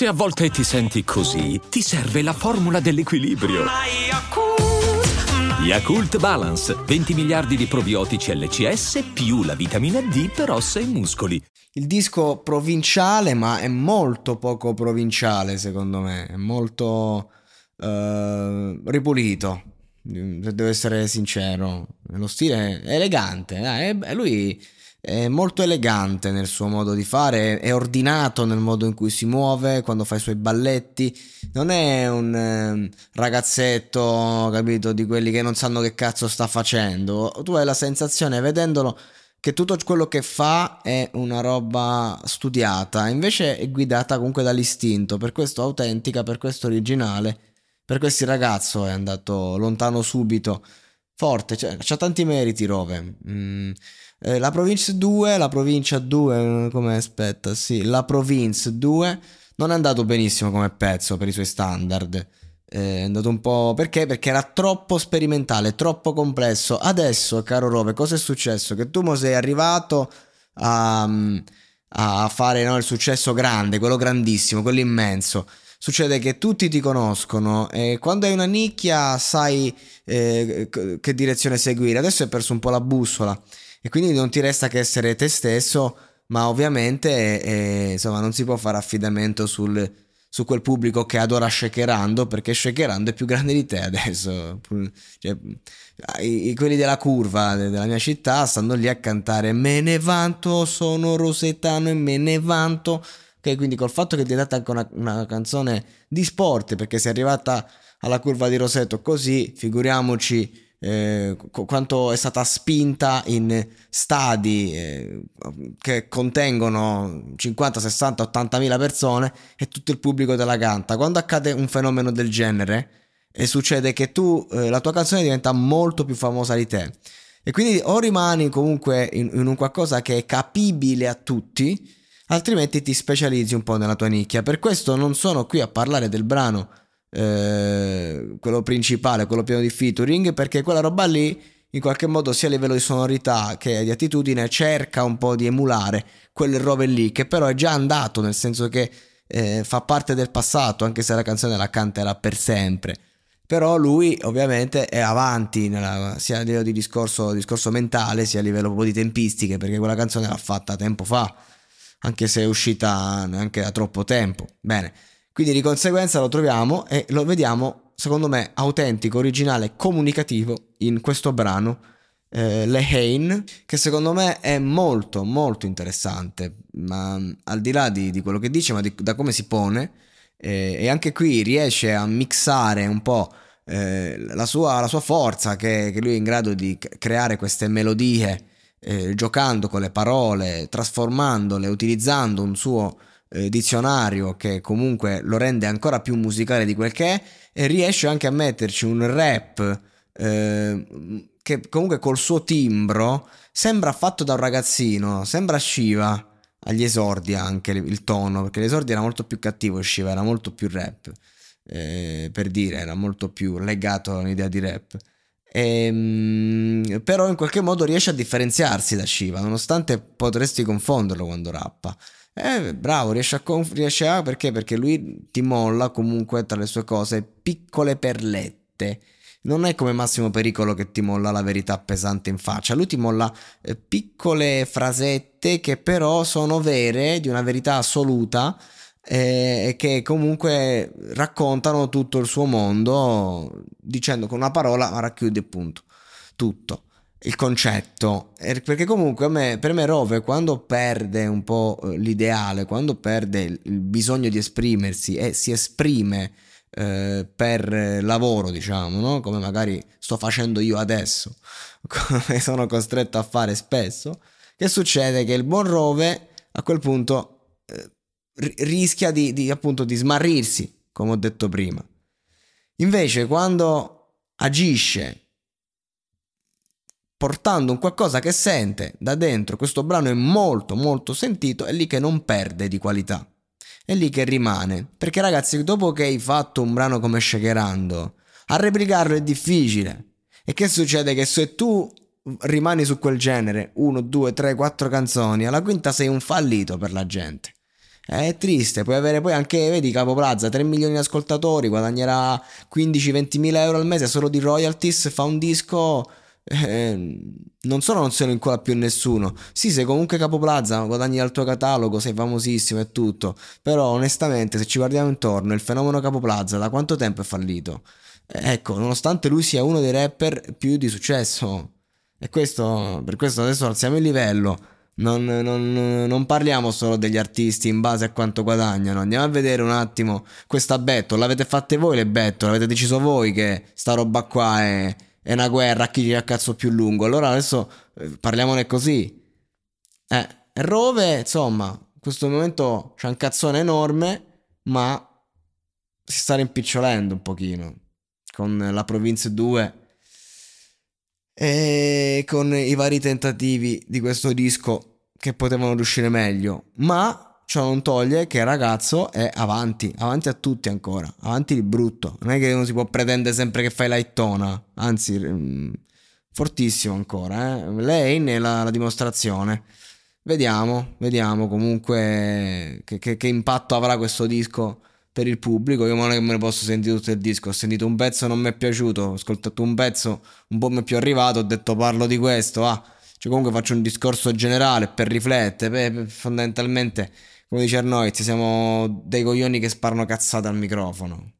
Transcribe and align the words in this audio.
Se 0.00 0.06
a 0.06 0.12
volte 0.12 0.48
ti 0.48 0.64
senti 0.64 1.04
così, 1.04 1.60
ti 1.68 1.82
serve 1.82 2.22
la 2.22 2.32
formula 2.32 2.80
dell'equilibrio. 2.80 3.66
Yakult 5.62 6.16
Balance, 6.16 6.74
20 6.86 7.12
miliardi 7.12 7.54
di 7.54 7.66
probiotici 7.66 8.34
LCS 8.34 9.10
più 9.12 9.42
la 9.42 9.54
vitamina 9.54 10.00
D 10.00 10.30
per 10.30 10.52
ossa 10.52 10.80
e 10.80 10.86
muscoli. 10.86 11.38
Il 11.74 11.86
disco 11.86 12.38
provinciale, 12.38 13.34
ma 13.34 13.58
è 13.58 13.68
molto 13.68 14.38
poco 14.38 14.72
provinciale 14.72 15.58
secondo 15.58 16.00
me, 16.00 16.28
è 16.28 16.36
molto 16.36 17.30
uh, 17.76 18.80
ripulito, 18.86 19.62
se 20.02 20.54
devo 20.54 20.70
essere 20.70 21.08
sincero. 21.08 21.86
Lo 22.12 22.26
stile 22.26 22.80
è 22.80 22.94
elegante, 22.94 23.56
eh? 23.58 24.14
lui 24.14 24.58
è 25.00 25.28
molto 25.28 25.62
elegante 25.62 26.30
nel 26.30 26.46
suo 26.46 26.68
modo 26.68 26.92
di 26.92 27.04
fare, 27.04 27.58
è 27.58 27.74
ordinato 27.74 28.44
nel 28.44 28.58
modo 28.58 28.84
in 28.84 28.92
cui 28.92 29.08
si 29.08 29.24
muove, 29.24 29.80
quando 29.80 30.04
fa 30.04 30.16
i 30.16 30.20
suoi 30.20 30.34
balletti, 30.34 31.18
non 31.54 31.70
è 31.70 32.08
un 32.08 32.34
eh, 32.34 32.90
ragazzetto, 33.14 34.50
capito, 34.52 34.92
di 34.92 35.06
quelli 35.06 35.30
che 35.30 35.40
non 35.40 35.54
sanno 35.54 35.80
che 35.80 35.94
cazzo 35.94 36.28
sta 36.28 36.46
facendo. 36.46 37.32
Tu 37.42 37.54
hai 37.54 37.64
la 37.64 37.72
sensazione, 37.74 38.40
vedendolo, 38.40 38.98
che 39.40 39.54
tutto 39.54 39.74
quello 39.84 40.06
che 40.06 40.20
fa 40.20 40.80
è 40.82 41.08
una 41.14 41.40
roba 41.40 42.20
studiata, 42.24 43.08
invece 43.08 43.56
è 43.56 43.70
guidata 43.70 44.16
comunque 44.18 44.42
dall'istinto, 44.42 45.16
per 45.16 45.32
questo 45.32 45.62
autentica, 45.62 46.22
per 46.22 46.36
questo 46.36 46.66
originale, 46.66 47.38
per 47.86 47.98
questo 47.98 48.26
ragazzo 48.26 48.84
è 48.86 48.90
andato 48.90 49.56
lontano 49.56 50.02
subito, 50.02 50.62
forte, 51.14 51.56
cioè, 51.56 51.76
c'ha 51.78 51.96
tanti 51.96 52.24
meriti 52.24 52.66
Rove. 52.66 53.16
Mm 53.28 53.72
eh, 54.22 54.38
la 54.38 54.50
provincia 54.50 54.92
2, 54.92 55.38
la 55.38 55.48
provincia 55.48 55.98
2, 55.98 56.68
come 56.70 56.96
aspetta, 56.96 57.54
sì, 57.54 57.82
la 57.82 58.04
provincia 58.04 58.68
2 58.70 59.20
non 59.56 59.70
è 59.70 59.74
andato 59.74 60.04
benissimo 60.04 60.50
come 60.50 60.70
pezzo 60.70 61.16
per 61.16 61.28
i 61.28 61.32
suoi 61.32 61.46
standard. 61.46 62.26
È 62.64 63.02
andato 63.02 63.28
un 63.28 63.40
po'. 63.40 63.72
Perché? 63.74 64.06
Perché 64.06 64.30
era 64.30 64.42
troppo 64.42 64.98
sperimentale, 64.98 65.74
troppo 65.74 66.12
complesso. 66.12 66.78
Adesso, 66.78 67.42
caro 67.42 67.68
Rove, 67.68 67.92
cosa 67.94 68.14
è 68.14 68.18
successo? 68.18 68.74
Che 68.74 68.90
tu 68.90 69.00
mo 69.00 69.14
sei 69.16 69.34
arrivato 69.34 70.10
a, 70.54 71.02
a 71.02 72.28
fare 72.28 72.64
no, 72.64 72.76
il 72.76 72.84
successo 72.84 73.32
grande, 73.32 73.78
quello 73.78 73.96
grandissimo, 73.96 74.62
quello 74.62 74.80
immenso. 74.80 75.46
Succede 75.78 76.18
che 76.18 76.38
tutti 76.38 76.68
ti 76.68 76.78
conoscono 76.80 77.70
e 77.70 77.98
quando 77.98 78.26
hai 78.26 78.32
una 78.32 78.44
nicchia 78.44 79.16
sai 79.18 79.74
eh, 80.04 80.68
che 81.00 81.14
direzione 81.14 81.56
seguire. 81.56 81.98
Adesso 81.98 82.22
hai 82.22 82.28
perso 82.28 82.52
un 82.52 82.58
po' 82.58 82.70
la 82.70 82.80
bussola 82.80 83.40
e 83.82 83.88
quindi 83.88 84.12
non 84.12 84.30
ti 84.30 84.40
resta 84.40 84.68
che 84.68 84.78
essere 84.78 85.14
te 85.14 85.28
stesso, 85.28 85.96
ma 86.26 86.48
ovviamente 86.48 87.42
eh, 87.42 87.92
insomma 87.92 88.20
non 88.20 88.32
si 88.32 88.44
può 88.44 88.56
fare 88.56 88.76
affidamento 88.76 89.46
sul, 89.46 89.90
su 90.28 90.44
quel 90.44 90.62
pubblico 90.62 91.06
che 91.06 91.18
adora 91.18 91.48
Shakerando 91.48 92.26
perché 92.26 92.54
Shakerando 92.54 93.10
è 93.10 93.14
più 93.14 93.26
grande 93.26 93.52
di 93.52 93.64
te 93.64 93.80
adesso. 93.80 94.60
Cioè, 95.18 95.36
i, 96.20 96.54
quelli 96.54 96.76
della 96.76 96.98
curva 96.98 97.56
della 97.56 97.86
mia 97.86 97.98
città 97.98 98.46
stanno 98.46 98.74
lì 98.74 98.88
a 98.88 98.96
cantare 98.96 99.52
Me 99.52 99.80
ne 99.80 99.98
vanto, 99.98 100.64
sono 100.64 101.16
rosetano 101.16 101.88
e 101.88 101.94
me 101.94 102.16
ne 102.16 102.38
vanto. 102.38 103.04
Ok, 103.42 103.56
quindi 103.56 103.74
col 103.74 103.90
fatto 103.90 104.16
che 104.16 104.22
è 104.22 104.24
diventata 104.24 104.56
anche 104.56 104.70
una, 104.70 104.86
una 104.92 105.26
canzone 105.26 105.84
di 106.06 106.22
sport 106.22 106.76
perché 106.76 106.98
sei 106.98 107.12
arrivata 107.12 107.66
alla 108.00 108.20
curva 108.20 108.48
di 108.48 108.56
Roseto 108.56 109.00
così, 109.00 109.52
figuriamoci 109.56 110.68
eh, 110.82 111.36
quanto 111.50 112.10
è 112.10 112.16
stata 112.16 112.42
spinta 112.42 113.22
in 113.26 113.66
stadi 113.90 114.74
eh, 114.74 115.22
che 115.78 116.08
contengono 116.08 117.32
50, 117.36 117.80
60, 117.80 118.22
80 118.22 118.58
mila 118.58 118.78
persone 118.78 119.32
e 119.56 119.68
tutto 119.68 119.92
il 119.92 119.98
pubblico 119.98 120.36
te 120.36 120.44
la 120.44 120.56
canta. 120.56 120.96
Quando 120.96 121.18
accade 121.18 121.52
un 121.52 121.68
fenomeno 121.68 122.10
del 122.10 122.30
genere 122.30 122.90
e 123.30 123.46
succede 123.46 123.92
che 123.92 124.10
tu, 124.10 124.46
eh, 124.50 124.70
la 124.70 124.80
tua 124.80 124.92
canzone 124.92 125.22
diventa 125.22 125.52
molto 125.52 126.04
più 126.04 126.14
famosa 126.14 126.54
di 126.54 126.66
te 126.66 126.90
e 127.42 127.52
quindi 127.52 127.80
o 127.84 127.98
rimani 127.98 128.48
comunque 128.48 129.08
in, 129.12 129.30
in 129.32 129.46
un 129.46 129.56
qualcosa 129.56 130.02
che 130.02 130.16
è 130.16 130.26
capibile 130.26 131.08
a 131.08 131.14
tutti, 131.14 131.90
altrimenti 132.28 132.82
ti 132.82 132.94
specializzi 132.94 133.54
un 133.54 133.62
po' 133.62 133.76
nella 133.76 133.96
tua 133.96 134.08
nicchia. 134.08 134.42
Per 134.42 134.58
questo 134.58 134.96
non 134.96 135.14
sono 135.14 135.44
qui 135.46 135.60
a 135.60 135.68
parlare 135.68 136.08
del 136.08 136.24
brano 136.24 136.68
eh, 137.10 138.36
quello 138.40 138.62
principale, 138.62 139.26
quello 139.26 139.42
pieno 139.42 139.60
di 139.60 139.70
featuring, 139.70 140.32
perché 140.32 140.62
quella 140.62 140.80
roba 140.80 141.04
lì 141.06 141.40
in 141.72 141.80
qualche 141.80 142.06
modo 142.06 142.32
sia 142.32 142.48
a 142.48 142.50
livello 142.50 142.74
di 142.74 142.80
sonorità 142.80 143.56
che 143.56 143.84
di 143.84 143.90
attitudine 143.90 144.48
cerca 144.48 145.04
un 145.04 145.18
po' 145.18 145.36
di 145.36 145.46
emulare 145.46 146.04
quelle 146.32 146.58
robe 146.58 146.86
lì, 146.86 147.12
che 147.12 147.26
però 147.26 147.46
è 147.46 147.54
già 147.54 147.70
andato, 147.70 148.20
nel 148.20 148.34
senso 148.34 148.68
che 148.68 148.90
eh, 149.26 149.62
fa 149.64 149.80
parte 149.82 150.14
del 150.14 150.30
passato, 150.30 150.84
anche 150.84 151.02
se 151.02 151.14
la 151.14 151.22
canzone 151.22 151.56
la 151.56 151.70
canterà 151.70 152.14
per 152.14 152.36
sempre. 152.36 152.96
Però 153.46 153.76
lui 153.76 154.16
ovviamente 154.22 154.86
è 154.86 155.00
avanti 155.00 155.68
nella, 155.68 156.16
sia 156.18 156.38
a 156.38 156.42
livello 156.42 156.62
di 156.62 156.72
discorso, 156.72 157.32
discorso 157.32 157.70
mentale 157.70 158.24
sia 158.24 158.38
a 158.38 158.42
livello 158.42 158.68
proprio 158.68 158.86
di 158.86 158.92
tempistiche, 158.92 159.56
perché 159.56 159.78
quella 159.78 159.96
canzone 159.96 160.28
l'ha 160.28 160.36
fatta 160.36 160.76
tempo 160.76 161.04
fa, 161.04 161.34
anche 162.00 162.28
se 162.28 162.42
è 162.42 162.46
uscita 162.46 163.26
neanche 163.26 163.60
da 163.60 163.72
troppo 163.72 164.04
tempo. 164.04 164.46
Bene, 164.60 164.92
quindi 165.40 165.58
di 165.58 165.64
conseguenza 165.66 166.20
lo 166.20 166.28
troviamo 166.28 166.86
e 166.86 167.06
lo 167.10 167.24
vediamo, 167.24 167.92
secondo 167.94 168.28
me, 168.28 168.50
autentico, 168.52 169.16
originale, 169.16 169.72
comunicativo 169.74 170.74
in 170.80 171.00
questo 171.00 171.32
brano. 171.32 171.80
Eh, 172.28 172.66
Le 172.66 172.86
Hain, 172.92 173.44
che 173.64 173.78
secondo 173.78 174.12
me 174.12 174.38
è 174.40 174.58
molto 174.58 175.24
molto 175.24 175.64
interessante, 175.64 176.56
ma 176.72 177.14
al 177.44 177.60
di 177.62 177.72
là 177.72 177.88
di, 177.88 178.10
di 178.10 178.20
quello 178.20 178.38
che 178.38 178.50
dice, 178.50 178.74
ma 178.74 178.82
di, 178.82 178.92
da 178.94 179.14
come 179.14 179.32
si 179.32 179.46
pone, 179.46 179.92
eh, 180.36 180.76
e 180.78 180.88
anche 180.90 181.12
qui 181.12 181.42
riesce 181.42 181.94
a 181.94 182.04
mixare 182.04 182.86
un 182.86 183.00
po' 183.00 183.32
eh, 183.64 184.18
la, 184.18 184.44
sua, 184.44 184.78
la, 184.80 184.88
sua, 184.88 185.00
forza, 185.00 185.56
che, 185.56 185.90
che, 185.90 186.02
lui 186.02 186.12
è 186.12 186.16
in 186.16 186.24
grado 186.24 186.52
di 186.52 186.76
creare 186.98 187.38
queste 187.38 187.66
melodie, 187.66 188.44
eh, 188.78 189.14
giocando 189.14 189.68
con 189.68 189.80
le 189.80 189.90
parole, 189.90 190.68
trasformandole, 190.68 191.66
utilizzando 191.66 192.42
un 192.42 192.54
suo 192.56 192.98
eh, 193.30 193.48
dizionario 193.48 194.36
che 194.36 194.60
comunque 194.60 195.20
lo 195.22 195.36
rende 195.36 195.66
ancora 195.66 196.00
più 196.00 196.16
musicale 196.16 196.64
di 196.64 196.74
quel 196.74 196.92
che 196.92 197.06
è 197.06 197.22
e 197.52 197.66
riesce 197.66 198.06
anche 198.06 198.26
a 198.26 198.30
metterci 198.30 198.84
un 198.84 199.06
rap 199.06 199.80
eh, 200.12 201.28
che 201.42 201.60
comunque 201.68 201.98
col 201.98 202.18
suo 202.18 202.44
timbro 202.44 203.28
sembra 203.52 203.92
fatto 203.92 204.24
da 204.24 204.34
un 204.34 204.40
ragazzino, 204.40 205.24
sembra 205.24 205.58
Shiva 205.58 206.28
agli 206.60 206.84
esordi 206.84 207.34
anche 207.34 207.72
il 207.72 208.04
tono, 208.04 208.42
perché 208.42 208.60
l'esordio 208.60 208.92
era 208.94 209.02
molto 209.02 209.24
più 209.24 209.38
cattivo 209.38 209.80
Shiva, 209.82 210.10
era 210.10 210.22
molto 210.22 210.52
più 210.52 210.68
rap, 210.68 211.10
eh, 211.64 212.30
per 212.32 212.48
dire, 212.48 212.78
era 212.78 212.94
molto 212.94 213.30
più 213.30 213.58
legato 213.58 214.12
a 214.12 214.18
un'idea 214.18 214.48
di 214.48 214.58
rap. 214.60 214.96
E, 215.52 215.84
ehm, 215.86 217.00
però 217.02 217.28
in 217.28 217.36
qualche 217.36 217.60
modo 217.60 217.84
riesce 217.84 218.10
a 218.10 218.12
differenziarsi 218.12 218.94
da 218.96 219.06
Shiva, 219.06 219.40
nonostante 219.40 219.98
potresti 219.98 220.62
confonderlo 220.62 221.24
quando 221.24 221.50
rappa. 221.50 221.96
Eh, 222.42 222.74
bravo, 222.74 223.12
riesce 223.12 223.36
a, 223.36 223.40
conf- 223.40 223.72
riesce 223.74 224.08
a 224.08 224.22
perché? 224.22 224.50
Perché 224.50 224.76
lui 224.76 225.28
ti 225.30 225.42
molla 225.42 225.90
comunque 225.90 226.46
tra 226.46 226.58
le 226.58 226.64
sue 226.66 226.84
cose 226.84 227.22
piccole 227.22 227.96
perlette. 227.96 229.00
Non 229.42 229.64
è 229.66 229.74
come 229.74 229.92
Massimo 229.92 230.30
Pericolo 230.30 230.72
che 230.74 230.90
ti 230.90 231.02
molla 231.02 231.30
la 231.30 231.42
verità 231.42 231.78
pesante 231.78 232.30
in 232.30 232.38
faccia, 232.38 232.74
lui 232.74 232.86
ti 232.86 232.96
molla 232.96 233.32
eh, 233.62 233.76
piccole 233.76 234.66
frasette 234.66 235.60
che 235.60 235.76
però 235.76 236.24
sono 236.24 236.60
vere, 236.60 237.20
di 237.20 237.28
una 237.28 237.42
verità 237.42 237.76
assoluta 237.76 238.58
eh, 239.02 239.66
e 239.68 239.76
che 239.76 240.02
comunque 240.02 240.92
raccontano 241.14 241.88
tutto 241.88 242.18
il 242.18 242.26
suo 242.26 242.44
mondo 242.44 243.64
dicendo 243.78 244.26
con 244.26 244.38
una 244.38 244.50
parola 244.50 244.90
ma 244.90 245.00
racchiude 245.00 245.40
appunto 245.40 245.82
tutto 246.36 246.84
il 247.22 247.36
concetto, 247.36 248.32
perché 248.64 248.84
comunque 248.84 249.28
me, 249.28 249.58
per 249.58 249.74
me 249.74 249.84
Rove 249.84 250.20
quando 250.20 250.58
perde 250.58 251.26
un 251.26 251.44
po' 251.44 251.78
eh, 251.82 251.98
l'ideale, 251.98 252.64
quando 252.64 252.94
perde 252.94 253.60
il 253.62 253.80
bisogno 253.80 254.30
di 254.30 254.38
esprimersi 254.38 255.16
e 255.16 255.34
si 255.34 255.50
esprime 255.50 256.32
eh, 256.70 257.28
per 257.34 258.02
lavoro, 258.02 258.50
diciamo, 258.50 259.00
no? 259.00 259.20
come 259.20 259.38
magari 259.38 259.82
sto 259.98 260.16
facendo 260.16 260.60
io 260.60 260.78
adesso, 260.78 261.36
come 261.86 262.40
sono 262.40 262.66
costretto 262.66 263.18
a 263.18 263.22
fare 263.22 263.54
spesso, 263.54 264.20
che 264.56 264.68
succede? 264.68 265.24
Che 265.24 265.34
il 265.34 265.44
buon 265.44 265.66
Rove 265.66 266.28
a 266.52 266.62
quel 266.62 266.78
punto 266.78 267.58
eh, 267.66 267.90
rischia 268.64 269.10
di, 269.10 269.34
di, 269.34 269.50
appunto 269.50 269.84
di 269.84 269.94
smarrirsi, 269.94 270.86
come 270.90 271.12
ho 271.12 271.16
detto 271.16 271.50
prima. 271.50 271.84
Invece 272.76 273.26
quando 273.26 274.14
agisce 274.36 275.29
portando 277.20 277.72
un 277.72 277.78
qualcosa 277.78 278.18
che 278.18 278.32
sente 278.32 278.94
da 278.98 279.14
dentro, 279.14 279.58
questo 279.58 279.82
brano 279.82 280.08
è 280.08 280.14
molto 280.14 280.74
molto 280.74 281.12
sentito, 281.12 281.66
è 281.66 281.72
lì 281.72 281.86
che 281.86 281.98
non 281.98 282.24
perde 282.24 282.66
di 282.66 282.78
qualità, 282.78 283.30
è 283.84 283.92
lì 283.92 284.08
che 284.08 284.24
rimane, 284.24 284.88
perché 284.96 285.20
ragazzi 285.20 285.62
dopo 285.62 285.92
che 285.92 286.04
hai 286.04 286.18
fatto 286.18 286.62
un 286.62 286.72
brano 286.72 286.98
come 286.98 287.20
Shakerando, 287.20 288.14
a 288.46 288.56
replicarlo 288.56 289.16
è 289.16 289.20
difficile, 289.20 290.12
e 290.46 290.54
che 290.54 290.66
succede? 290.66 291.12
Che 291.12 291.26
se 291.26 291.54
tu 291.54 291.92
rimani 292.38 292.86
su 292.86 292.98
quel 292.98 293.18
genere, 293.18 293.72
uno, 293.74 294.00
due, 294.00 294.32
tre, 294.32 294.54
quattro 294.54 294.88
canzoni, 294.88 295.46
alla 295.46 295.60
quinta 295.60 295.92
sei 295.92 296.08
un 296.08 296.20
fallito 296.20 296.78
per 296.78 296.90
la 296.90 297.04
gente. 297.04 297.52
È 298.06 298.34
triste, 298.38 298.82
puoi 298.82 298.96
avere 298.96 299.20
poi 299.20 299.34
anche, 299.34 299.68
vedi, 299.68 299.90
Capo 299.90 300.14
Plaza, 300.14 300.48
3 300.48 300.62
milioni 300.62 300.94
di 300.94 300.98
ascoltatori, 300.98 301.68
guadagnerà 301.68 302.42
15-20 302.74 303.38
mila 303.38 303.62
euro 303.62 303.76
al 303.76 303.86
mese 303.86 304.06
solo 304.06 304.30
di 304.30 304.38
royalties, 304.38 305.10
fa 305.10 305.24
un 305.24 305.38
disco 305.38 306.10
eh, 306.52 307.18
non 307.62 307.80
solo 307.80 308.00
non 308.00 308.10
se 308.10 308.26
lo 308.26 308.32
incola 308.32 308.58
più 308.58 308.76
nessuno, 308.76 309.34
sì, 309.52 309.70
sei 309.70 309.84
comunque 309.84 310.18
Capo 310.18 310.38
Plaza, 310.38 310.82
guadagni 310.82 311.18
dal 311.18 311.30
tuo 311.30 311.44
catalogo, 311.44 312.00
sei 312.00 312.12
famosissimo 312.12 312.80
e 312.80 312.90
tutto, 312.90 313.36
però 313.62 313.86
onestamente 313.86 314.58
se 314.58 314.66
ci 314.66 314.78
guardiamo 314.78 315.08
intorno, 315.08 315.54
il 315.54 315.60
fenomeno 315.60 316.00
Capo 316.00 316.18
Plaza 316.18 316.58
da 316.58 316.68
quanto 316.70 316.96
tempo 316.96 317.20
è 317.20 317.24
fallito? 317.24 317.82
Eh, 318.26 318.52
ecco, 318.52 318.76
nonostante 318.78 319.28
lui 319.28 319.42
sia 319.42 319.62
uno 319.62 319.80
dei 319.80 319.92
rapper 319.92 320.54
più 320.58 320.76
di 320.76 320.88
successo, 320.88 321.74
e 322.18 322.28
questo, 322.28 323.02
per 323.04 323.16
questo 323.16 323.42
adesso 323.42 323.66
alziamo 323.66 323.96
il 323.96 324.02
livello. 324.02 324.58
Non, 325.00 325.24
non, 325.24 325.72
non, 326.06 326.26
parliamo 326.26 326.70
solo 326.70 326.96
degli 326.96 327.16
artisti 327.16 327.68
in 327.68 327.80
base 327.80 328.04
a 328.04 328.10
quanto 328.12 328.42
guadagnano. 328.42 329.00
Andiamo 329.00 329.24
a 329.24 329.28
vedere 329.28 329.62
un 329.62 329.70
attimo 329.70 330.26
questa 330.46 330.78
betto. 330.78 331.16
L'avete 331.16 331.46
fatte 331.46 331.78
voi 331.78 331.96
le 331.96 332.06
betto? 332.06 332.44
L'avete 332.44 332.66
deciso 332.66 332.98
voi 332.98 333.32
che 333.32 333.64
sta 333.72 333.94
roba 333.94 334.24
qua 334.24 334.60
è, 334.60 334.94
è 335.30 335.34
una 335.34 335.48
guerra 335.48 335.86
chi 335.86 336.02
gira 336.02 336.24
cazzo 336.24 336.56
più 336.56 336.70
lungo. 336.70 337.04
Allora 337.04 337.28
adesso 337.28 337.70
eh, 337.94 338.08
parliamone 338.18 338.66
così. 338.66 339.22
Eh, 340.08 340.28
Rove, 340.54 341.20
insomma, 341.20 341.68
in 341.68 342.00
questo 342.00 342.28
momento 342.28 342.94
c'è 342.96 343.06
un 343.06 343.16
cazzone 343.16 343.60
enorme, 343.60 344.46
ma 344.64 345.08
si 346.04 346.18
sta 346.18 346.34
rimpicciolendo 346.34 347.14
un 347.14 347.22
pochino 347.22 347.76
con 348.34 348.70
la 348.72 348.82
Province 348.82 349.32
2 349.32 349.74
e 351.32 352.24
con 352.26 352.52
i 352.52 352.74
vari 352.74 352.98
tentativi 352.98 353.84
di 353.86 354.00
questo 354.00 354.32
disco 354.32 355.04
che 355.16 355.32
potevano 355.32 355.74
riuscire 355.74 356.08
meglio. 356.08 356.72
Ma 356.78 357.29
ciò 357.50 357.64
non 357.64 357.82
toglie 357.82 358.28
che 358.28 358.38
il 358.38 358.44
ragazzo 358.44 359.10
è 359.10 359.28
avanti, 359.34 359.92
avanti 359.98 360.28
a 360.28 360.34
tutti 360.34 360.68
ancora, 360.68 361.12
avanti 361.22 361.54
di 361.54 361.64
brutto. 361.64 362.16
Non 362.20 362.34
è 362.34 362.38
che 362.38 362.52
uno 362.52 362.64
si 362.64 362.72
può 362.72 362.84
pretendere 362.84 363.34
sempre 363.34 363.62
che 363.62 363.70
fai 363.70 363.88
lightona, 363.88 364.66
anzi, 364.74 365.18
mm, 365.18 365.72
fortissimo 366.32 366.94
ancora. 366.94 367.56
Eh? 367.58 367.72
Lei 367.82 368.20
ne 368.20 368.36
è 368.36 368.38
la, 368.38 368.62
la 368.62 368.70
dimostrazione. 368.70 369.64
Vediamo, 370.22 370.94
vediamo 370.98 371.48
comunque 371.48 372.82
che, 372.84 373.00
che, 373.00 373.16
che, 373.16 373.26
impatto 373.26 373.74
avrà 373.74 373.96
questo 373.98 374.26
disco 374.26 374.82
per 375.12 375.26
il 375.26 375.40
pubblico. 375.40 375.86
Io 375.86 375.96
non 375.96 376.12
è 376.12 376.14
che 376.14 376.20
me 376.20 376.32
ne 376.34 376.38
posso 376.38 376.64
sentire 376.64 376.94
tutto 376.94 377.10
il 377.10 377.18
disco. 377.18 377.48
Ho 377.48 377.52
sentito 377.52 377.84
un 377.84 377.96
pezzo, 377.96 378.28
non 378.28 378.38
mi 378.38 378.50
è 378.50 378.52
piaciuto. 378.56 379.02
Ho 379.02 379.12
ascoltato 379.14 379.60
un 379.62 379.74
pezzo, 379.74 380.22
un 380.50 380.58
po' 380.60 380.68
mi 380.68 380.78
è 380.78 380.82
più 380.84 380.96
arrivato. 380.96 381.40
Ho 381.40 381.42
detto 381.42 381.74
parlo 381.74 382.06
di 382.06 382.16
questo. 382.16 382.64
Ah, 382.64 382.80
cioè 383.18 383.32
comunque 383.32 383.50
faccio 383.52 383.74
un 383.74 383.82
discorso 383.82 384.30
generale 384.30 384.86
per 384.86 385.08
riflettere. 385.08 385.90
Per, 385.90 386.06
fondamentalmente 386.06 387.10
come 387.50 387.62
dice 387.62 387.78
Arnoiz, 387.78 388.22
siamo 388.22 389.02
dei 389.04 389.24
coglioni 389.24 389.58
che 389.58 389.68
sparano 389.68 390.04
cazzate 390.06 390.46
al 390.46 390.54
microfono. 390.56 391.32